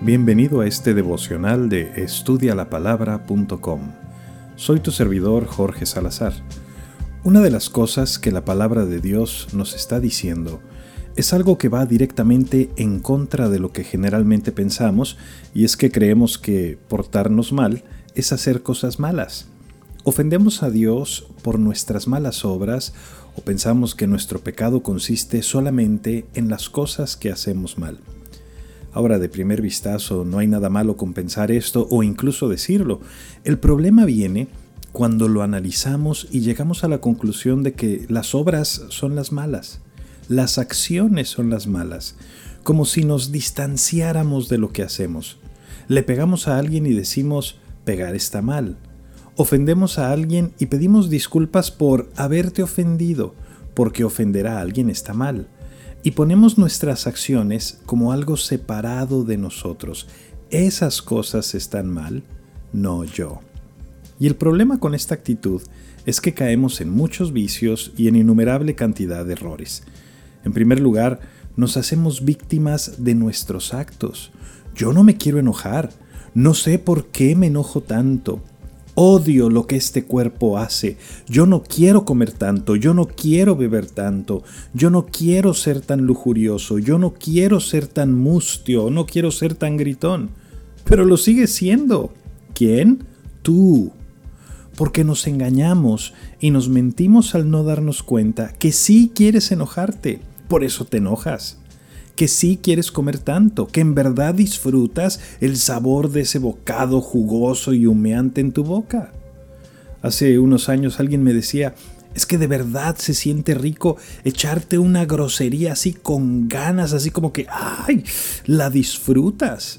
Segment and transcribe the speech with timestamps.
[0.00, 3.80] Bienvenido a este devocional de estudialapalabra.com.
[4.54, 6.34] Soy tu servidor Jorge Salazar.
[7.24, 10.60] Una de las cosas que la palabra de Dios nos está diciendo
[11.16, 15.18] es algo que va directamente en contra de lo que generalmente pensamos
[15.52, 17.82] y es que creemos que portarnos mal
[18.14, 19.48] es hacer cosas malas.
[20.04, 22.94] Ofendemos a Dios por nuestras malas obras
[23.34, 27.98] o pensamos que nuestro pecado consiste solamente en las cosas que hacemos mal.
[28.98, 33.00] Ahora, de primer vistazo, no hay nada malo con pensar esto o incluso decirlo.
[33.44, 34.48] El problema viene
[34.90, 39.78] cuando lo analizamos y llegamos a la conclusión de que las obras son las malas,
[40.28, 42.16] las acciones son las malas,
[42.64, 45.38] como si nos distanciáramos de lo que hacemos.
[45.86, 48.78] Le pegamos a alguien y decimos, pegar está mal.
[49.36, 53.36] Ofendemos a alguien y pedimos disculpas por haberte ofendido,
[53.74, 55.46] porque ofender a alguien está mal
[56.02, 60.06] y ponemos nuestras acciones como algo separado de nosotros.
[60.50, 62.22] Esas cosas están mal,
[62.72, 63.40] no yo.
[64.18, 65.62] Y el problema con esta actitud
[66.06, 69.82] es que caemos en muchos vicios y en innumerable cantidad de errores.
[70.44, 71.20] En primer lugar,
[71.56, 74.30] nos hacemos víctimas de nuestros actos.
[74.74, 75.90] Yo no me quiero enojar,
[76.34, 78.40] no sé por qué me enojo tanto,
[79.00, 80.96] Odio lo que este cuerpo hace.
[81.28, 84.42] Yo no quiero comer tanto, yo no quiero beber tanto,
[84.74, 89.54] yo no quiero ser tan lujurioso, yo no quiero ser tan mustio, no quiero ser
[89.54, 90.30] tan gritón.
[90.82, 92.12] Pero lo sigue siendo.
[92.54, 93.04] ¿Quién?
[93.42, 93.92] Tú.
[94.76, 100.18] Porque nos engañamos y nos mentimos al no darnos cuenta que sí quieres enojarte.
[100.48, 101.58] Por eso te enojas
[102.18, 107.72] que sí quieres comer tanto, que en verdad disfrutas el sabor de ese bocado jugoso
[107.72, 109.12] y humeante en tu boca.
[110.02, 111.76] Hace unos años alguien me decía,
[112.16, 117.32] es que de verdad se siente rico echarte una grosería así con ganas, así como
[117.32, 118.02] que, ¡ay!
[118.46, 119.78] La disfrutas.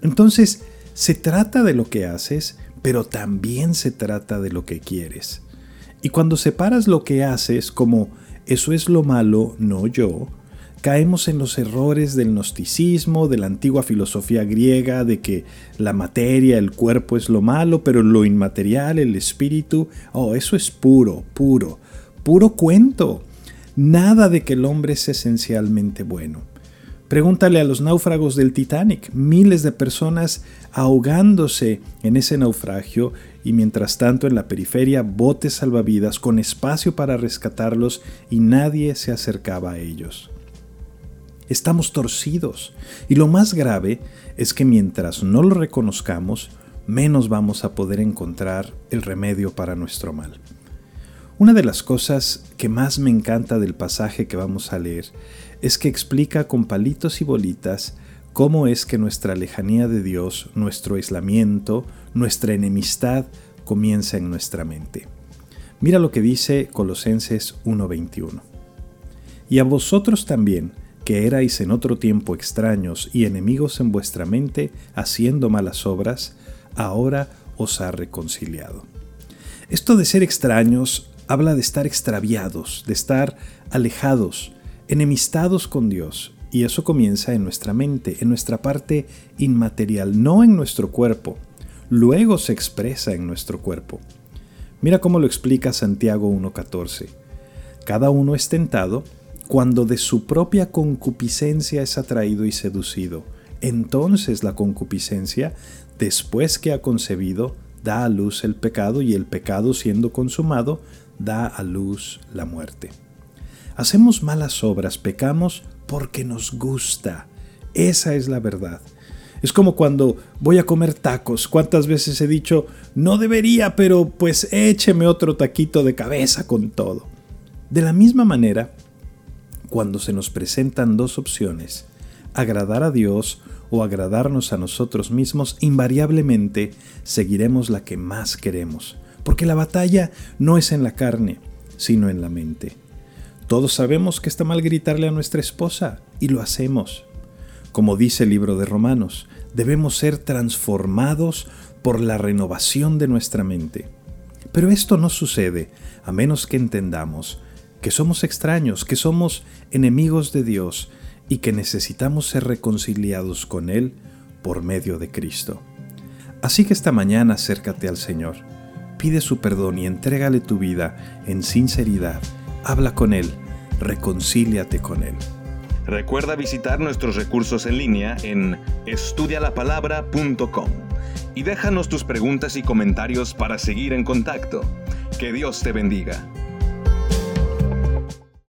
[0.00, 0.62] Entonces,
[0.94, 5.42] se trata de lo que haces, pero también se trata de lo que quieres.
[6.00, 8.08] Y cuando separas lo que haces como,
[8.46, 10.28] eso es lo malo, no yo,
[10.82, 15.44] caemos en los errores del gnosticismo, de la antigua filosofía griega, de que
[15.78, 20.72] la materia, el cuerpo es lo malo, pero lo inmaterial, el espíritu, oh, eso es
[20.72, 21.78] puro, puro,
[22.24, 23.22] puro cuento.
[23.76, 26.42] Nada de que el hombre es esencialmente bueno.
[27.06, 33.12] Pregúntale a los náufragos del Titanic, miles de personas ahogándose en ese naufragio
[33.44, 39.12] y mientras tanto en la periferia botes salvavidas con espacio para rescatarlos y nadie se
[39.12, 40.32] acercaba a ellos
[41.48, 42.74] estamos torcidos.
[43.08, 44.00] Y lo más grave
[44.36, 46.50] es que mientras no lo reconozcamos,
[46.86, 50.40] menos vamos a poder encontrar el remedio para nuestro mal.
[51.38, 55.06] Una de las cosas que más me encanta del pasaje que vamos a leer
[55.60, 57.96] es que explica con palitos y bolitas
[58.32, 63.26] cómo es que nuestra lejanía de Dios, nuestro aislamiento, nuestra enemistad
[63.64, 65.06] comienza en nuestra mente.
[65.80, 68.40] Mira lo que dice Colosenses 1:21.
[69.48, 70.72] Y a vosotros también,
[71.04, 76.36] que erais en otro tiempo extraños y enemigos en vuestra mente, haciendo malas obras,
[76.74, 78.84] ahora os ha reconciliado.
[79.68, 83.36] Esto de ser extraños habla de estar extraviados, de estar
[83.70, 84.52] alejados,
[84.88, 89.06] enemistados con Dios, y eso comienza en nuestra mente, en nuestra parte
[89.38, 91.38] inmaterial, no en nuestro cuerpo.
[91.88, 94.00] Luego se expresa en nuestro cuerpo.
[94.82, 97.08] Mira cómo lo explica Santiago 1.14.
[97.86, 99.04] Cada uno es tentado
[99.52, 103.22] cuando de su propia concupiscencia es atraído y seducido.
[103.60, 105.52] Entonces la concupiscencia,
[105.98, 107.54] después que ha concebido,
[107.84, 110.80] da a luz el pecado y el pecado siendo consumado,
[111.18, 112.92] da a luz la muerte.
[113.76, 117.26] Hacemos malas obras, pecamos porque nos gusta.
[117.74, 118.80] Esa es la verdad.
[119.42, 121.46] Es como cuando voy a comer tacos.
[121.46, 122.64] ¿Cuántas veces he dicho,
[122.94, 127.06] no debería, pero pues écheme otro taquito de cabeza con todo?
[127.68, 128.72] De la misma manera,
[129.72, 131.86] cuando se nos presentan dos opciones,
[132.34, 136.72] agradar a Dios o agradarnos a nosotros mismos, invariablemente
[137.04, 141.40] seguiremos la que más queremos, porque la batalla no es en la carne,
[141.78, 142.76] sino en la mente.
[143.46, 147.06] Todos sabemos que está mal gritarle a nuestra esposa, y lo hacemos.
[147.72, 151.48] Como dice el libro de Romanos, debemos ser transformados
[151.80, 153.88] por la renovación de nuestra mente.
[154.52, 155.70] Pero esto no sucede
[156.04, 157.41] a menos que entendamos
[157.82, 160.90] que somos extraños, que somos enemigos de Dios
[161.28, 163.92] y que necesitamos ser reconciliados con Él
[164.40, 165.60] por medio de Cristo.
[166.42, 168.36] Así que esta mañana acércate al Señor,
[168.98, 172.22] pide su perdón y entrégale tu vida en sinceridad,
[172.64, 173.28] habla con Él,
[173.80, 175.16] reconcíliate con Él.
[175.84, 180.70] Recuerda visitar nuestros recursos en línea en estudialapalabra.com
[181.34, 184.60] y déjanos tus preguntas y comentarios para seguir en contacto.
[185.18, 186.24] Que Dios te bendiga.